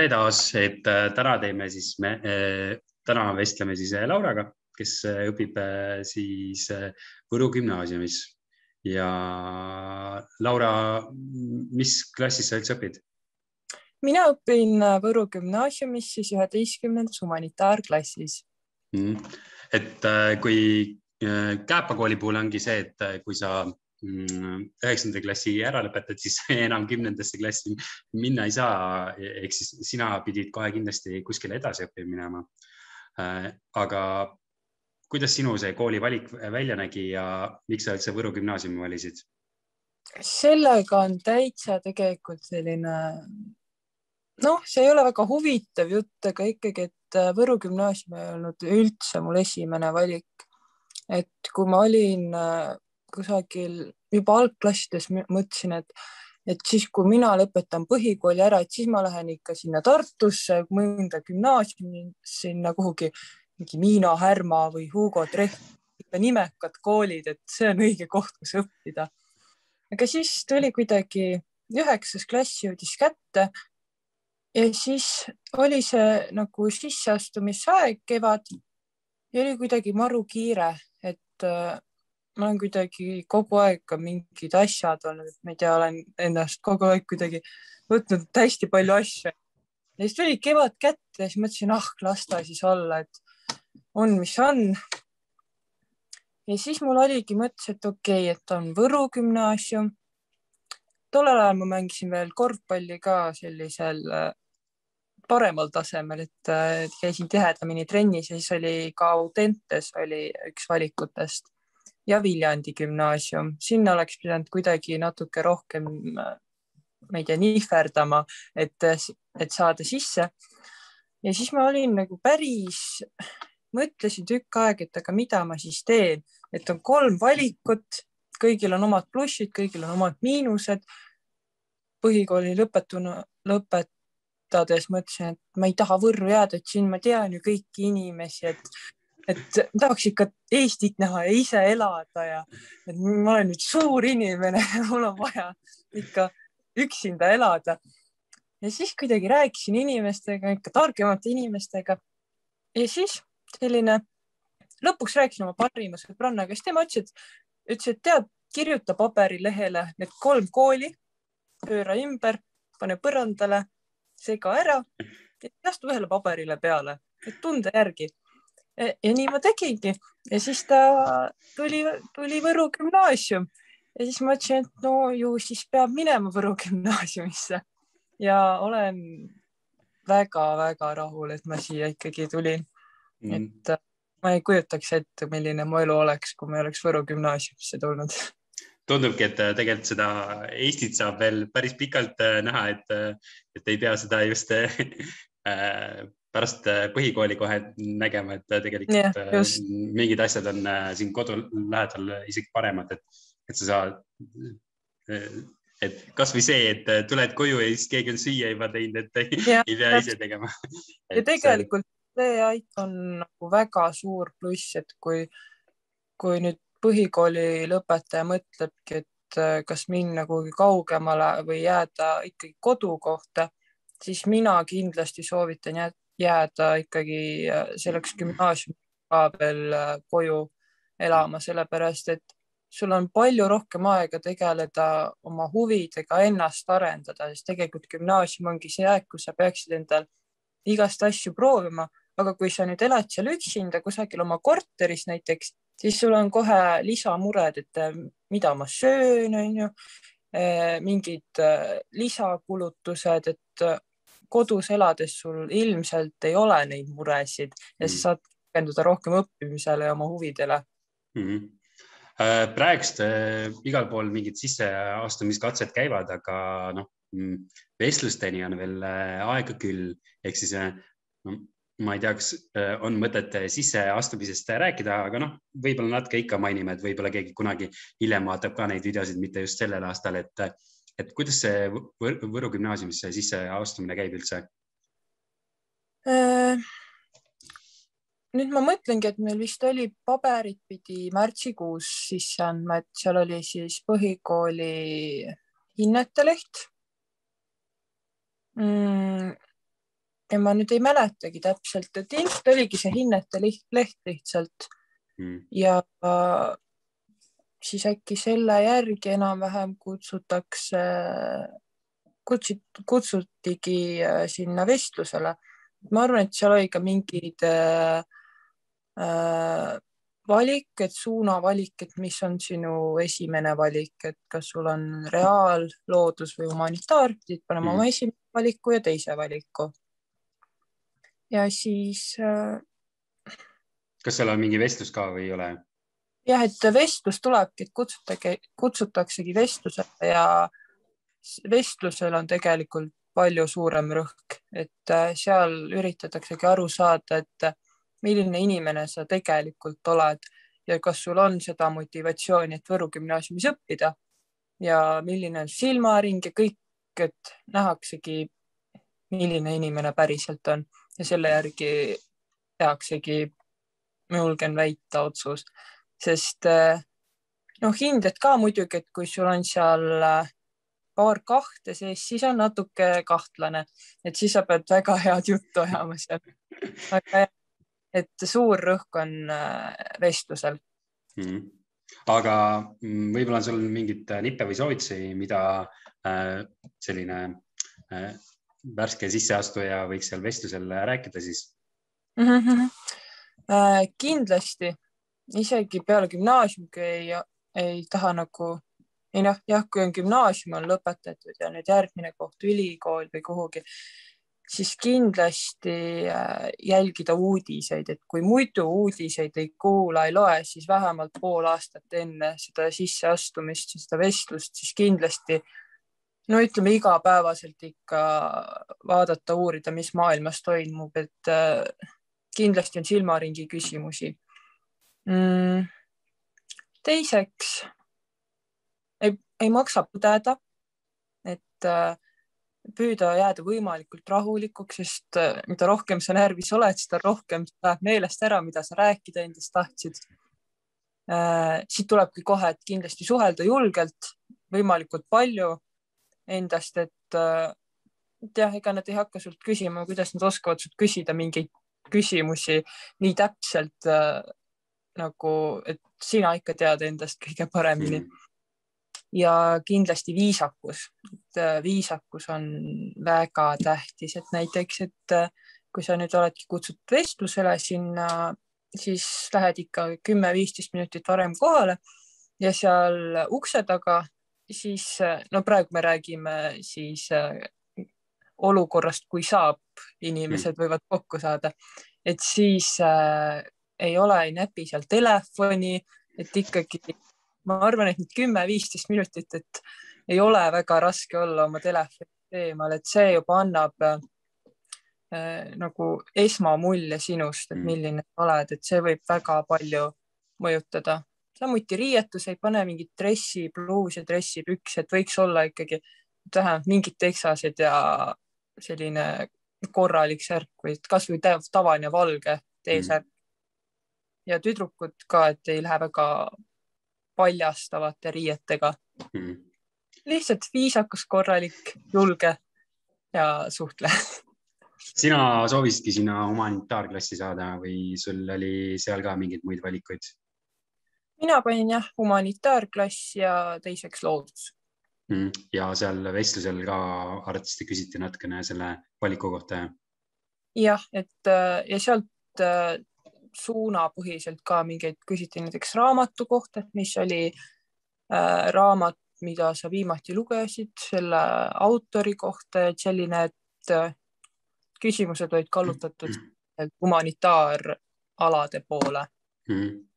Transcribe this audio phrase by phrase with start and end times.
[0.00, 4.46] tere taas, et äh, täna teeme siis me, äh, täna vestleme siis äh, Lauraga,
[4.78, 4.94] kes
[5.28, 5.58] õpib
[6.08, 6.62] siis
[7.28, 8.16] Võru gümnaasiumis.
[8.88, 9.10] Ja
[10.40, 10.70] Laura,
[11.76, 12.96] mis klassis sa üldse õpid?
[14.00, 18.38] mina õpin Võru gümnaasiumis siis üheteistkümnendas humanitaarklassis.
[18.96, 19.20] Mm..
[19.76, 20.08] et
[20.40, 23.66] kui Kääpa kooli puhul ongi see, et kui sa
[24.02, 27.76] üheksanda klassi ära lõpetad, siis enam kümnendasse klassi
[28.16, 29.14] minna ei saa.
[29.18, 32.44] ehk siis sina pidid kohe kindlasti kuskile edasi õppima minema.
[33.20, 34.02] Äh, aga
[35.10, 37.24] kuidas sinu see koolivalik välja nägi ja
[37.68, 39.20] miks sa üldse Võru gümnaasiumi valisid?
[40.24, 42.94] sellega on täitsa tegelikult selline,
[44.42, 48.66] noh, see ei ole väga huvitav jutt, aga ikkagi, et äh, Võru gümnaasium ei olnud
[48.78, 50.46] üldse mul esimene valik.
[51.10, 52.74] et kui ma olin äh,
[53.12, 55.92] kusagil juba algklassides mõtlesin, et,
[56.48, 61.22] et siis, kui mina lõpetan põhikooli ära, et siis ma lähen ikka sinna Tartusse, mõnda
[61.26, 63.10] gümnaasiumi, sinna kuhugi
[63.60, 65.58] mingi Miina Härma või Hugo Treht,
[66.00, 69.08] ikka nimekad koolid, et see on õige koht, kus õppida.
[69.92, 71.40] aga siis tuli kuidagi
[71.74, 73.50] üheksas klass jõudis kätte
[74.54, 75.26] ja siis
[75.58, 78.46] oli see nagu sisseastumisaeg kevad
[79.32, 81.46] ja oli kuidagi maru kiire, et
[82.40, 87.04] ma olen kuidagi kogu aeg mingid asjad olnud, ma ei tea, olen ennast kogu aeg
[87.08, 87.42] kuidagi
[87.90, 89.32] võtnud hästi palju asju.
[89.98, 93.58] ja siis tuli kevad kätte ja siis mõtlesin, ah, las ta siis olla, et
[93.94, 94.62] on, mis on.
[96.48, 99.92] ja siis mul oligi mõttes, et okei okay,, et on Võru gümnaasium.
[101.10, 104.32] tollel ajal ma mängisin veel korvpalli ka sellisel äh,
[105.28, 106.50] paremal tasemel, et
[107.00, 111.52] käisin tihedamini trennis ja siis oli ka Audentes oli üks valikutest
[112.10, 118.24] ja Viljandi gümnaasium, sinna oleks pidanud kuidagi natuke rohkem, ma ei tea, nihverdama,
[118.56, 118.88] et,
[119.40, 120.28] et saada sisse.
[121.22, 123.02] ja siis ma olin nagu päris,
[123.76, 128.02] mõtlesin tükk aega, et aga mida ma siis teen, et on kolm valikut,
[128.40, 130.84] kõigil on omad plussid, kõigil on omad miinused.
[132.00, 137.40] põhikooli lõpetuna, lõpetades mõtlesin, et ma ei taha Võrru jääda, et siin ma tean ju
[137.44, 138.62] kõiki inimesi, et
[139.30, 142.44] et tahaks ikka Eestit näha ja ise elada ja
[142.88, 145.50] et ma olen nüüd suur inimene ja mul on vaja
[145.96, 146.28] ikka
[146.78, 147.76] üksinda elada.
[148.62, 151.96] ja siis kuidagi rääkisin inimestega, ikka targemate inimestega.
[152.76, 153.22] ja siis
[153.58, 154.00] selline,
[154.84, 160.14] lõpuks rääkisin oma parima sõbrannaga, siis tema ütles, et ütles, et tead, kirjuta paberilehele need
[160.20, 160.90] kolm kooli,
[161.66, 162.40] pööra ümber,
[162.80, 163.64] pane põrandale,
[164.18, 164.80] sega ära
[165.42, 168.08] ja astu ühele paberile peale, et tunde järgi
[168.80, 169.94] ja nii ma tegingi.
[170.30, 170.80] Ja siis ta
[171.56, 171.82] tuli,
[172.14, 173.48] tuli Võru gümnaasium.
[173.98, 177.62] Ja siis ma ütlesin, et no ju siis peab minema Võru gümnaasiumisse.
[178.20, 178.98] Ja olen
[180.08, 182.66] väga-väga rahul, et ma siia ikkagi tulin.
[183.20, 183.32] Mm..
[183.36, 183.80] et äh,
[184.24, 188.14] ma ei kujutaks ette, milline mu elu oleks, kui ma ei oleks Võru gümnaasiumisse tulnud.
[188.88, 190.06] Tundubki, et äh, tegelikult seda
[190.56, 193.20] Eestit saab veel päris pikalt äh, näha, et,
[193.56, 194.52] et ei pea seda just
[196.34, 199.66] pärast äh, põhikooli kohe nägema, et äh, tegelikult yeah, äh, just.
[199.68, 200.62] mingid asjad on
[200.98, 203.96] siin kodu lähedal isegi paremad, et, et sa saad,
[205.82, 209.40] et kasvõi see, et tuled koju ja siis keegi on süüa juba teinud, et ei,
[209.46, 210.50] yeah, ei pea ise tegema.
[211.10, 211.88] ja tegelikult
[212.20, 212.92] see on
[213.22, 215.24] nagu väga suur pluss, et kui,
[216.20, 223.48] kui nüüd põhikooli lõpetaja mõtlebki, et kas minna kuhugi kaugemale või jääda ikkagi kodukohta,
[224.02, 228.76] siis mina kindlasti soovitan jääda jääda ikkagi äh, selleks gümnaasiumi
[229.10, 230.44] ka veel äh, koju
[231.00, 232.36] elama, sellepärast et
[232.70, 234.86] sul on palju rohkem aega tegeleda
[235.26, 240.06] oma huvidega, ennast arendada, sest tegelikult gümnaasium ongi see aeg, kus sa peaksid endal
[240.68, 241.88] igast asju proovima,
[242.20, 246.60] aga kui sa nüüd elad seal üksinda kusagil oma korteris näiteks, siis sul on kohe
[246.86, 247.96] lisamured, et äh,
[248.30, 249.72] mida ma söön, onju,
[250.86, 251.40] mingid
[251.98, 253.64] lisakulutused, et
[254.30, 257.92] kodus elades sul ilmselt ei ole neid muresid ja mm.
[257.92, 260.62] sa saad keskenduda rohkem õppimisele ja oma huvidele
[261.16, 261.24] mm.
[261.24, 261.48] -hmm
[262.54, 266.34] praegust äh, igal pool mingid sisseastumiskatsed käivad, aga
[266.76, 267.46] noh, mm,
[267.80, 269.94] vestlusteni on veel äh, aega küll,
[270.24, 271.38] ehk siis no,
[271.80, 272.34] ma ei tea, kas
[272.84, 275.30] on mõtet sisseastumisest rääkida, aga noh,
[275.64, 277.70] võib-olla natuke ikka mainime, et võib-olla keegi kunagi
[278.02, 280.44] hiljem vaatab ka neid videosid, mitte just sellel aastal, et
[281.00, 284.44] et kuidas see Võru gümnaasiumisse sisseastumine käib üldse?
[286.08, 286.60] Äh,
[288.36, 293.42] nüüd ma mõtlengi, et meil vist oli paberid pidi märtsikuus sisse andma, et seal oli
[293.46, 294.72] siis põhikooli
[295.80, 296.64] hinnete leht
[298.60, 299.30] mm,.
[300.32, 304.68] ja ma nüüd ei mäletagi täpselt, et ilmselt oligi see hinnete leht lihtsalt
[305.18, 305.38] mm.
[305.60, 305.80] ja
[307.62, 310.80] siis äkki selle järgi enam-vähem kutsutakse,
[312.30, 315.34] kutsit-, kutsutigi äh, sinna vestlusele.
[315.92, 318.02] ma arvan, et seal oli ka mingid äh,
[319.00, 319.78] äh,
[320.28, 322.72] valik, et suunavalik, et mis on sinu
[323.02, 327.78] esimene valik, et kas sul on reaal, loodus või humanitaar, pidid panema mm.
[327.78, 329.70] oma esimese valiku ja teise valiku.
[331.30, 332.60] ja siis äh,
[334.04, 335.50] kas seal on mingi vestlus ka või ei ole?
[336.30, 340.24] Jah, et vestlus tulebki, et kutsutage, kutsutaksegi vestlusele ja
[341.50, 347.56] vestlusel on tegelikult palju suurem rõhk, et äh, seal üritataksegi aru saada, et äh,
[348.06, 350.30] milline inimene sa tegelikult oled
[350.66, 353.92] ja kas sul on seda motivatsiooni, et Võru gümnaasiumis õppida
[354.62, 356.58] ja milline on silmaring ja kõik,
[357.00, 358.26] et nähaksegi,
[359.10, 360.64] milline inimene päriselt on.
[360.98, 361.70] Ja selle järgi
[362.58, 363.22] tehaksegi
[364.10, 365.46] ma julgen väita, otsus,
[366.04, 366.80] sest eh,
[367.62, 370.30] noh, hinded ka muidugi, et kui sul on seal eh,
[370.96, 373.64] paar kahte sees, siis on natuke kahtlane,
[374.04, 376.20] et siis sa pead väga head juttu ajama seal.
[377.90, 380.58] et suur rõhk on eh, vestlusel
[381.16, 381.24] mm.
[381.24, 381.40] -hmm.
[382.14, 382.34] aga
[382.84, 385.40] võib-olla on sul mingeid nippe või soovitusi, mida
[386.06, 386.44] äh,
[386.78, 387.18] selline
[387.92, 388.12] äh,
[388.76, 391.48] värske sisseastuja võiks seal vestlusel rääkida siis
[392.16, 392.38] mm?
[392.46, 392.68] -hmm
[393.50, 394.74] Äh, kindlasti
[395.38, 397.12] isegi peale gümnaasiumi, ei,
[397.54, 398.52] ei taha nagu,
[399.14, 403.62] ei noh, jah, kui on gümnaasium on lõpetatud ja nüüd järgmine koht ülikool või kuhugi,
[404.50, 411.20] siis kindlasti äh, jälgida uudiseid, et kui muidu uudiseid ei kuula, ei loe, siis vähemalt
[411.20, 415.38] pool aastat enne seda sisseastumist, seda vestlust, siis kindlasti
[416.30, 418.02] no ütleme igapäevaselt ikka
[418.86, 421.62] vaadata, uurida, mis maailmas toimub, et äh,
[422.36, 424.14] kindlasti on silmaringi küsimusi
[425.08, 425.64] mm..
[426.84, 427.50] teiseks
[429.00, 430.36] ei, ei maksa pudeda,
[431.24, 431.96] et äh,
[432.76, 438.22] püüda jääda võimalikult rahulikuks, sest äh, mida rohkem sa närvis oled, seda rohkem läheb meelest
[438.26, 440.00] ära, mida sa rääkida endast tahtsid
[441.10, 441.62] äh,.
[441.68, 444.12] siit tulebki kohe, et kindlasti suhelda julgelt,
[444.52, 445.56] võimalikult palju
[446.30, 446.92] endast, et
[448.20, 451.48] et jah, ega nad ei hakka sult küsima, kuidas nad oskavad sult küsida mingeid
[451.90, 452.60] küsimusi
[453.00, 453.88] nii täpselt
[454.98, 455.32] nagu,
[455.66, 458.26] et sina ikka tead endast kõige paremini mm.
[459.20, 459.34] ja
[459.66, 462.46] kindlasti viisakus, et äh, viisakus on
[463.04, 465.30] väga tähtis, et näiteks, et äh,
[465.74, 468.08] kui sa nüüd oledki kutsutud vestlusele sinna,
[468.76, 469.04] siis
[469.34, 471.76] lähed ikka kümme-viisteist minutit varem kohale
[472.40, 474.02] ja seal ukse taga,
[474.50, 474.86] siis
[475.30, 477.38] no praegu me räägime siis äh,
[478.42, 479.60] olukorrast, kui saab,
[480.02, 480.62] inimesed mm.
[480.62, 481.52] võivad kokku saada,
[482.06, 483.42] et siis äh,
[483.80, 485.78] ei ole, ei näpi seal telefoni,
[486.18, 486.80] et ikkagi
[487.48, 489.62] ma arvan, et nüüd kümme-viisteist minutit, et
[490.10, 494.00] ei ole väga raske olla oma telefonist eemal, et see juba annab äh,
[495.58, 497.66] nagu esmamulje sinust, et mm.
[497.66, 499.86] milline sa oled, et see võib väga palju
[500.44, 501.00] mõjutada.
[501.40, 505.80] samuti riietus, ei pane mingit dressi, pluus ja dressipüks, et võiks olla ikkagi
[506.34, 508.14] vähemalt mingid teksased ja
[508.60, 509.28] selline
[509.72, 511.18] korralik särk või kasvõi
[511.52, 513.19] tavaline valge T-särk mm.
[514.30, 516.06] Ja tüdrukud ka, et ei lähe väga
[517.16, 518.72] paljastavate riietega
[519.12, 519.36] mm..
[520.06, 522.36] lihtsalt viisakas, korralik, julge
[523.14, 523.90] ja suhtle
[525.00, 530.12] sina soovisidki sinna humanitaarklassi saada või sul oli seal ka mingeid muid valikuid?
[531.20, 534.50] mina panin jah, humanitaarklass ja teiseks loodus
[535.10, 535.32] Mm.
[535.50, 536.76] ja seal vestlusel ka
[537.26, 539.64] arvatavasti küsiti natukene selle valiku kohta.
[540.54, 542.78] jah, et äh, ja sealt äh,
[543.36, 550.14] suunapõhiselt ka mingeid küsiti näiteks raamatu kohta, et mis oli äh, raamat, mida sa viimati
[550.16, 551.20] lugesid, selle
[551.60, 553.94] autori kohta, et selline, et äh,
[554.80, 556.72] küsimused olid kallutatud mm.
[556.80, 559.06] humanitaaralade poole
[559.48, 559.90] mm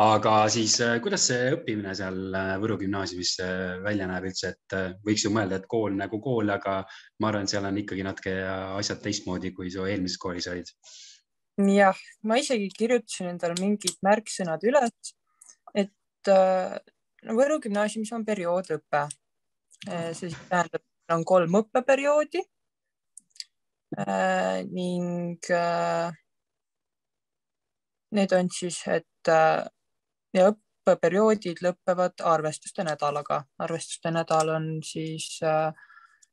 [0.00, 4.76] aga siis äh, kuidas see õppimine seal äh, Võru gümnaasiumis äh, välja näeb üldse, et
[5.06, 6.80] võiks ju mõelda, et kool nagu kool, aga
[7.22, 8.34] ma arvan, et seal on ikkagi natuke
[8.80, 10.72] asjad teistmoodi, kui su eelmises koolis olid.
[11.58, 15.14] Jah, ma isegi kirjutasin endale mingid märksõnad üles,
[15.74, 19.06] et no Võru gümnaasiumis on perioodõpe.
[19.86, 20.82] see siis tähendab,
[21.12, 22.42] on kolm õppeperioodi
[24.72, 25.48] ning
[28.14, 29.32] need on siis, et
[30.34, 33.44] ja õppeperioodid lõpevad arvestuste nädalaga.
[33.58, 35.72] arvestuste nädal on siis äh,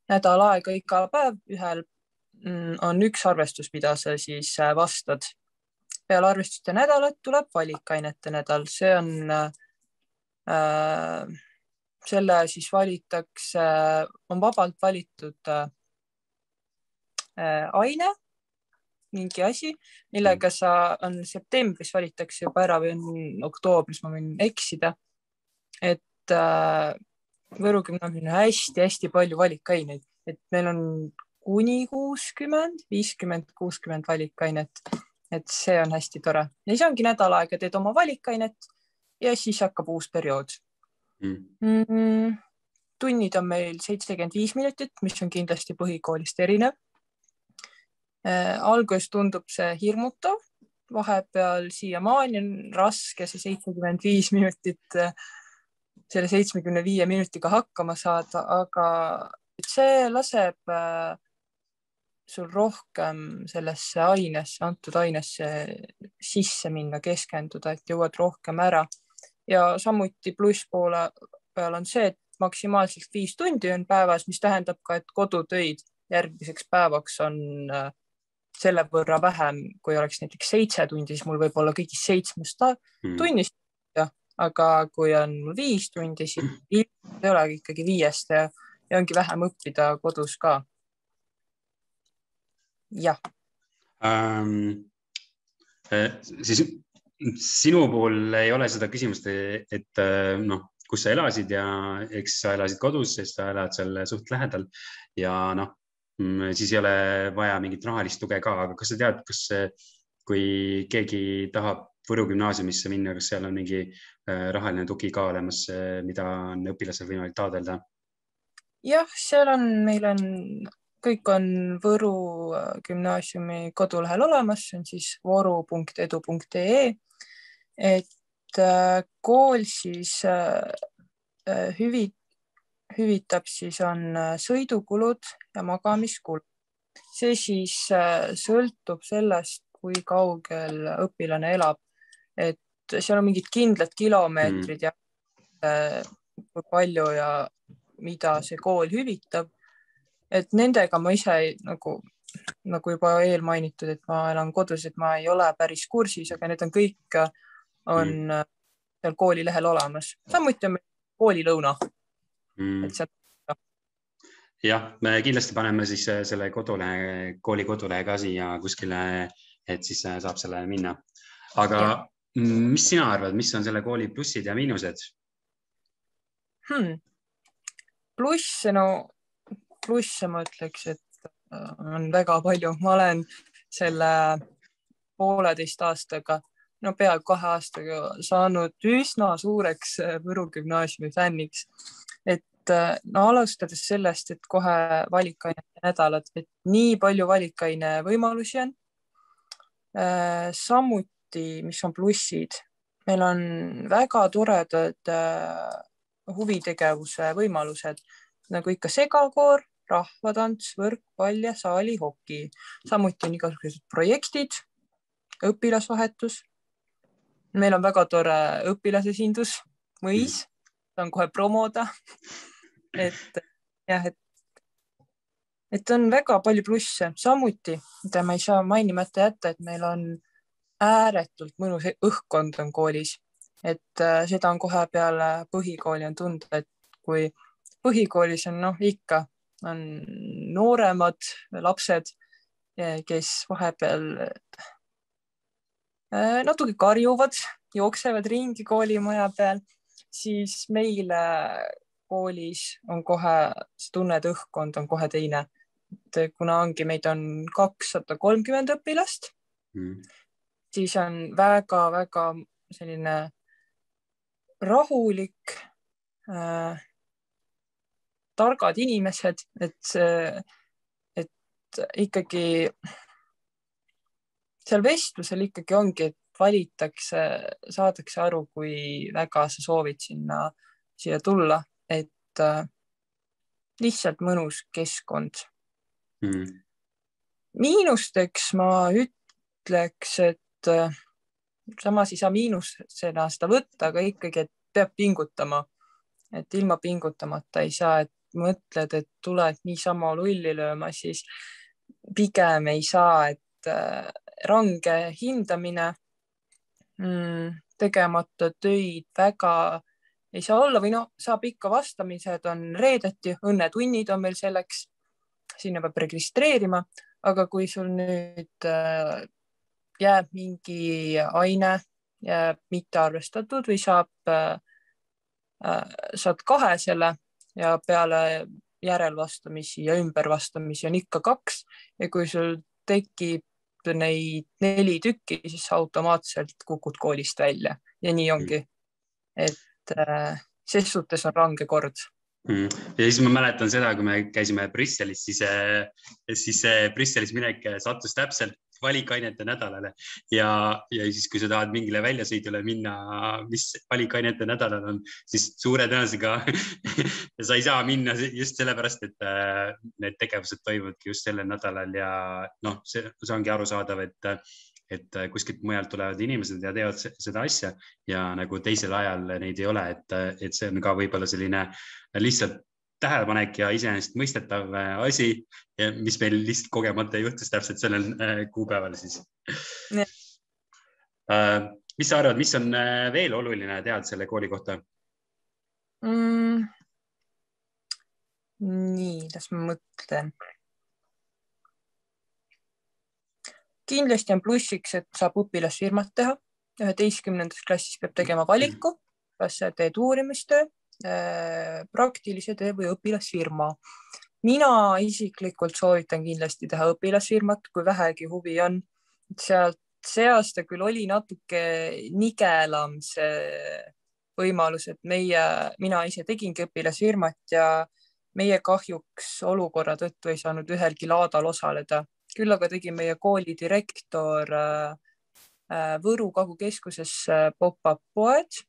[0.10, 1.84] nädal aega iga päev ühel
[2.82, 5.22] on üks arvestus, mida sa siis äh, vastad.
[6.08, 9.52] peale arvestuste nädalat tuleb valikainete nädal, see on äh,,
[12.06, 13.62] selle siis valitakse,
[14.30, 15.70] on vabalt valitud äh,
[17.74, 18.10] aine,
[19.12, 19.74] mingi asi,
[20.12, 24.96] millega sa, on septembris valitakse juba ära või on oktoobris, ma võin eksida.
[25.82, 26.94] et äh,
[27.52, 30.78] Võru gümnaasiumil on hästi-hästi palju valikaineid, et meil on
[31.42, 34.84] kuni kuuskümmend, viiskümmend, kuuskümmend valikainet.
[35.32, 38.68] et see on hästi tore ja siis ongi nädal aega teed oma valikainet
[39.24, 40.52] ja siis hakkab uus periood
[41.24, 41.46] mm..
[41.62, 42.34] Mm,
[43.00, 46.76] tunnid on meil seitsekümmend viis minutit, mis on kindlasti põhikoolist erinev
[48.28, 48.60] äh,.
[48.60, 50.44] alguses tundub see hirmutav,
[50.94, 55.16] vahepeal siiamaani on raske see seitsekümmend viis minutit äh,
[56.12, 58.88] selle seitsmekümne viie minutiga hakkama saada, aga
[59.64, 61.16] see laseb äh,
[62.32, 65.48] sul rohkem sellesse ainesse, antud ainesse
[66.22, 68.86] sisse minna, keskenduda, et jõuad rohkem ära.
[69.48, 71.10] ja samuti plusspoole
[71.56, 76.68] peal on see, et maksimaalselt viis tundi on päevas, mis tähendab ka, et kodutöid järgmiseks
[76.72, 77.36] päevaks on
[77.74, 77.92] äh,
[78.58, 83.16] selle võrra vähem, kui oleks näiteks seitse tundi, siis mul võib olla kõigist seitsmest mm.
[83.20, 83.56] tunnist
[83.98, 84.08] ja,
[84.38, 88.48] aga kui on viis tundi, siis ei olegi ikkagi viiest ja,
[88.90, 90.60] ja ongi vähem õppida kodus ka
[92.92, 93.20] jah
[94.06, 94.88] ähm,.
[95.92, 96.62] Eh, siis
[97.36, 101.66] sinu puhul ei ole seda küsimust, et eh, noh, kus sa elasid ja
[102.08, 104.64] eks sa elasid kodus, sest sa elad seal suht lähedal
[105.20, 105.74] ja noh,
[106.22, 106.96] mm, siis ei ole
[107.36, 109.46] vaja mingit rahalist tuge ka, aga kas sa tead, kas
[110.28, 115.68] kui keegi tahab Võru gümnaasiumisse minna, kas seal on mingi eh, rahaline tugi ka olemas,
[116.04, 116.24] mida
[116.56, 117.78] on õpilasel võimalik taotleda?
[118.88, 120.24] jah, seal on, meil on
[121.02, 121.46] kõik on
[121.82, 122.16] Võru
[122.56, 126.94] äh, gümnaasiumi kodulehel olemas, see on siis voru.edu.ee.
[127.78, 132.18] et äh, kool siis äh, hüvit-,
[132.98, 136.46] hüvitab siis on sõidukulud ja magamiskulud.
[137.16, 137.74] see siis
[138.40, 141.80] sõltub sellest, kui kaugel õpilane elab,
[142.38, 142.60] et
[142.92, 144.84] seal on mingid kindlad kilomeetrid mm.
[144.84, 144.92] ja
[146.52, 147.30] kui palju ja
[148.04, 149.50] mida see kool hüvitab
[150.32, 151.98] et nendega ma ise nagu,
[152.72, 156.66] nagu juba eelmainitud, et ma elan kodus, et ma ei ole päris kursis, aga need
[156.66, 157.20] on kõik,
[157.92, 158.52] on mm.
[159.02, 160.16] seal kooli lehel olemas.
[160.30, 160.86] samuti on meil
[161.22, 162.86] koolilõuna mm..
[162.86, 163.10] et seal
[164.64, 169.02] jah, me kindlasti paneme siis äh, selle kodulehe, kooli kodulehe ka siia kuskile,
[169.68, 170.96] et siis äh, saab selle minna.
[171.62, 171.96] aga ja.
[172.46, 175.02] mis sina arvad, mis on selle kooli plussid ja miinused
[176.70, 176.94] hmm.?
[178.16, 178.86] pluss, no
[179.92, 183.26] plusse ma ütleks, et äh, on väga palju, ma olen
[183.72, 184.12] selle
[185.20, 186.40] pooleteist aastaga,
[186.82, 191.68] no peaaegu kahe aastaga saanud üsna suureks äh, Võru gümnaasiumi fänniks.
[192.26, 194.78] et äh, no alustades sellest, et kohe
[195.12, 198.76] valikainete nädalad, et nii palju valikaine võimalusi on.
[200.56, 202.56] samuti, mis on plussid,
[203.08, 203.42] meil on
[203.92, 205.10] väga toredad
[206.32, 208.00] huvitegevuse võimalused
[208.56, 212.46] nagu ikka segakoor, rahvatants, võrkpall ja saalihoki.
[212.88, 214.58] samuti on igasugused projektid,
[215.44, 216.42] õpilasvahetus.
[217.54, 218.40] meil on väga tore
[218.72, 219.58] õpilasesindus,
[220.04, 220.46] mõis,
[220.96, 221.88] saan kohe promoda.
[223.08, 223.42] et
[223.88, 224.18] jah, et,
[225.72, 230.06] et on väga palju plusse, samuti, mida ma ei saa mainimata jätta, et meil on
[230.82, 233.18] ääretult mõnus õhkkond on koolis,
[233.64, 236.68] et äh, seda on kohe peale põhikooli on tunda, et
[237.06, 237.30] kui
[237.86, 239.26] põhikoolis on noh, ikka
[239.68, 239.80] on
[240.56, 241.20] nooremad
[241.62, 242.06] lapsed,
[243.08, 244.06] kes vahepeal
[246.16, 247.36] äh, natuke karjuvad,
[247.76, 249.60] jooksevad ringi koolimaja peal,
[250.12, 251.12] siis meil
[252.12, 255.46] koolis on kohe, sa tunned, õhkkond on kohe teine.
[255.92, 259.34] et kuna ongi, meid on kakssada kolmkümmend õpilast
[259.76, 259.98] mm.,
[260.72, 262.30] siis on väga-väga
[262.72, 263.16] selline
[264.62, 265.56] rahulik
[266.32, 266.80] äh,
[268.42, 269.94] targad inimesed, et,
[271.22, 272.46] et ikkagi
[274.68, 277.22] seal vestlusel ikkagi ongi, et valitakse,
[277.70, 278.74] saadakse aru, kui
[279.14, 280.46] väga sa soovid sinna,
[280.98, 282.64] siia tulla, et äh,
[283.82, 285.44] lihtsalt mõnus keskkond
[286.26, 286.48] mm..
[287.62, 291.02] miinusteks ma ütleks, et äh,
[291.82, 295.66] samas ei saa miinusena seda võtta, aga ikkagi, et peab pingutama.
[296.32, 301.24] et ilma pingutamata ei saa, et mõtled, et tuled niisama lulli lööma, siis
[302.16, 304.08] pigem ei saa, et äh,
[304.50, 305.92] range hindamine
[306.98, 309.82] mm,, tegemata töid väga
[310.34, 314.86] ei saa olla või no saab ikka, vastamised on reedeti, õnnetunnid on meil selleks,
[315.60, 316.82] sinna peab registreerima,
[317.28, 319.26] aga kui sul nüüd äh,
[320.02, 321.74] jääb mingi aine,
[322.26, 324.56] jääb mitte arvestatud või saab äh,,
[325.66, 327.16] äh saad kahe selle
[327.56, 328.48] ja peale
[328.82, 331.66] järelvastamisi ja ümbervastamisi on ikka kaks.
[332.00, 333.46] Ja kui sul tekib
[333.98, 337.76] neid neli tükki, siis automaatselt kukud koolist välja.
[338.02, 338.64] Ja nii ongi.
[339.38, 339.58] et
[339.98, 341.96] Äh, ses suhtes on range kord.
[342.50, 342.70] Mm..
[342.98, 345.86] ja siis ma mäletan seda, kui me käisime Brüsselis, siis, äh,
[346.34, 346.64] siis
[346.96, 349.94] Brüsselis minek sattus täpselt valikainete nädalale.
[350.32, 350.50] Ja,
[350.92, 352.96] ja siis, kui sa tahad mingile väljasõidule minna,
[353.50, 356.34] mis valikainete nädalal on, siis suure tõenäosusega
[357.48, 359.72] sa ei saa minna just sellepärast, et äh,
[360.04, 362.12] need tegevused toimuvadki just sellel nädalal ja
[362.68, 364.34] noh, see, see ongi arusaadav, et
[364.92, 367.72] et äh, kuskilt mujalt tulevad inimesed ja teevad seda asja.
[368.10, 371.64] Ja nagu teisel ajal neid ei ole, et, et see on ka võib-olla selline
[372.20, 372.60] lihtsalt
[373.02, 375.30] tähelepanek ja iseenesestmõistetav äh, asi,
[376.00, 379.22] mis meil lihtsalt kogemata juhtus täpselt sellel kuupäeval siis.
[381.98, 382.72] mis sa arvad, mis on
[383.14, 384.78] veel oluline teada selle kooli kohta
[386.06, 386.64] mm.?
[388.62, 390.34] nii, las ma mõtlen
[393.92, 396.38] kindlasti on plussiks, et saab õpilasfirmat teha.
[396.82, 398.96] üheteistkümnendas klassis peab tegema valiku,
[399.38, 400.81] kas sa teed uurimistöö, äh,
[401.92, 403.70] praktilise töö või õpilasfirma.
[404.44, 408.82] mina isiklikult soovitan kindlasti teha õpilasfirmat, kui vähegi huvi on.
[409.40, 413.84] sealt see aasta küll oli natuke nigelam see
[414.38, 415.44] võimalus, et meie,
[415.80, 417.86] mina ise tegingi õpilasfirmat ja
[418.36, 424.52] meie kahjuks olukorra tõttu ei saanud ühelgi laadal osaleda küll aga tegi meie kooli direktor
[424.56, 424.94] äh,
[425.72, 428.62] äh, Võru Kagu-keskuses äh, pop-up poed,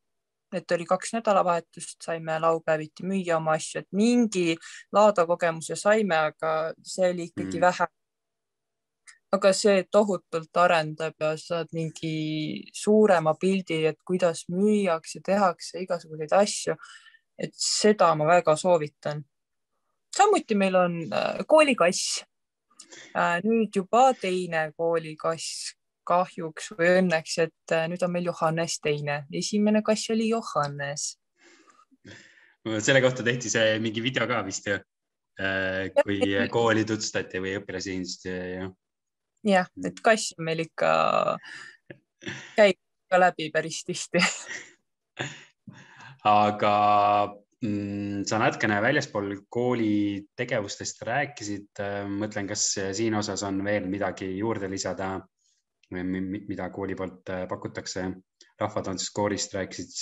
[0.53, 4.57] et oli kaks nädalavahetust, saime laupäeviti müüa oma asju, et mingi
[4.93, 7.67] laada kogemuse saime, aga see oli ikkagi mm.
[7.67, 7.89] vähe.
[9.33, 16.77] aga see tohutult arendab ja saad mingi suurema pildi, et kuidas müüakse, tehakse igasuguseid asju.
[17.39, 19.25] et seda ma väga soovitan.
[20.17, 21.01] samuti meil on
[21.47, 22.23] koolikass
[23.17, 25.73] Äh, nüüd juba teine koolikass
[26.09, 31.19] kahjuks või õnneks, et äh, nüüd on meil Johannes teine, esimene kass oli Johannes.
[32.79, 34.79] selle kohta tehti see mingi video ka vist ju,
[35.41, 38.71] äh, kui kooli tutvustati või õpilasesindust ja.
[39.45, 40.93] jah, et kass on meil ikka,
[42.59, 44.23] käib ka läbi päris tihti.
[46.23, 46.77] Aga
[47.63, 52.65] Mm, sa natukene väljaspool kooli tegevustest rääkisid, äh, mõtlen, kas
[52.99, 55.13] siin osas on veel midagi juurde lisada,
[55.93, 58.11] mida kooli poolt äh, pakutakse?
[58.63, 59.95] rahvatantsuskoorist rääkisid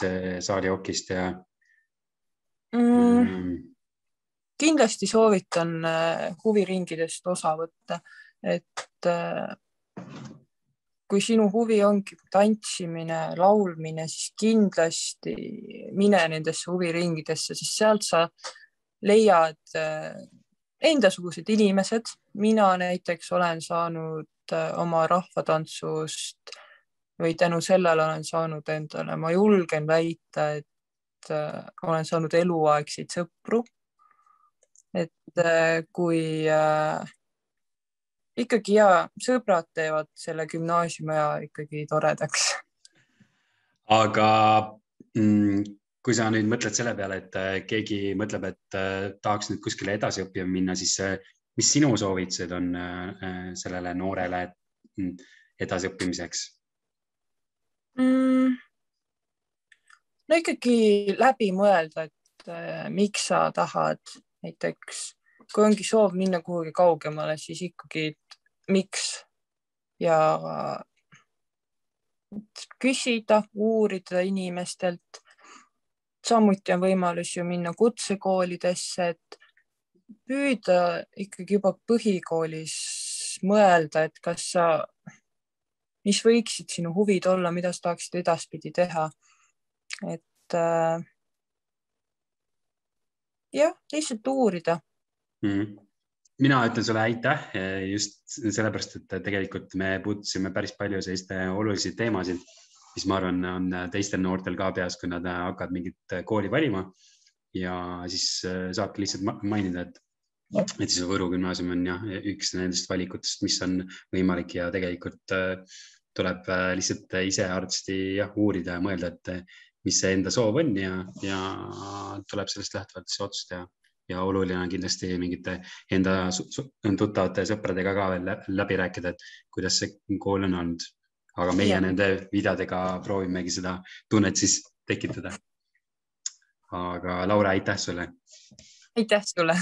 [0.44, 1.30] saalihokist ja
[2.76, 3.20] mm,.
[3.22, 3.54] Mm.
[4.60, 8.00] kindlasti soovitan äh, huviringidest osa võtta,
[8.44, 9.08] et
[11.10, 15.34] kui sinu huvi ongi tantsimine, laulmine, siis kindlasti
[15.98, 18.26] mine nendesse huviringidesse, sest sealt sa
[19.10, 20.14] leiad äh,
[20.80, 22.16] endasugused inimesed.
[22.34, 26.54] mina näiteks olen saanud äh, oma rahvatantsust
[27.20, 33.62] või tänu sellele olen saanud endale, ma julgen väita, et äh, olen saanud eluaegseid sõpru.
[34.94, 35.40] et
[35.92, 37.10] kui äh,
[38.40, 38.88] ikkagi ja
[39.22, 42.46] sõbrad teevad selle gümnaasiumiaja ikkagi toredaks.
[43.90, 44.30] aga
[45.18, 45.62] mm,
[46.04, 49.98] kui sa nüüd mõtled selle peale, et äh, keegi mõtleb, et äh, tahaks nüüd kuskile
[49.98, 51.18] edasi õppima minna, siis äh,
[51.58, 52.70] mis sinu soovitused on
[53.58, 54.42] sellele noorele
[55.60, 56.42] edasiõppimiseks
[57.98, 58.58] mm,?
[60.28, 62.50] no ikkagi läbi mõelda, et
[62.94, 64.00] miks sa tahad
[64.44, 65.08] näiteks
[65.54, 68.12] kui ongi soov minna kuhugi kaugemale, siis ikkagi
[68.70, 69.06] miks
[70.00, 70.18] ja
[72.82, 75.22] küsida, uurida inimestelt.
[76.26, 79.38] samuti on võimalus ju minna kutsekoolidesse, et
[80.28, 82.74] püüda ikkagi juba põhikoolis
[83.46, 84.66] mõelda, et kas sa,
[86.06, 89.08] mis võiksid sinu huvid olla, mida sa tahaksid edaspidi teha.
[90.08, 91.02] et äh,
[93.52, 94.78] jah, lihtsalt uurida
[95.44, 95.76] mm..
[96.42, 97.46] mina ütlen sulle aitäh
[97.90, 102.40] just sellepärast, et tegelikult me puudutasime päris palju selliseid olulisi teemasid,
[102.94, 106.84] mis ma arvan, on teistel noortel ka peas, kui nad hakkavad mingit kooli valima.
[107.56, 107.74] Ja
[108.10, 108.26] siis
[108.76, 109.98] saabki lihtsalt mainida, et
[110.58, 113.80] et siis Võru gümnaasium on jah, üks nendest valikutest, mis on
[114.14, 115.82] võimalik ja tegelikult äh,
[116.16, 119.44] tuleb äh, lihtsalt ise arsti jah uurida ja mõelda, et
[119.86, 121.40] mis see enda soov on ja, ja
[122.30, 123.66] tuleb sellest lähtuvalt siis otsust teha.
[124.10, 125.60] ja oluline on kindlasti mingite
[125.94, 126.14] enda
[126.98, 129.22] tuttavate sõpradega ka veel läbi rääkida, et
[129.54, 130.88] kuidas see kool on olnud.
[131.40, 131.80] aga meie ja.
[131.80, 133.78] nende videodega proovimegi seda
[134.10, 135.30] tunnet siis tekitada
[136.70, 138.08] aga Laura, aitäh sulle!
[138.96, 139.56] aitäh sulle!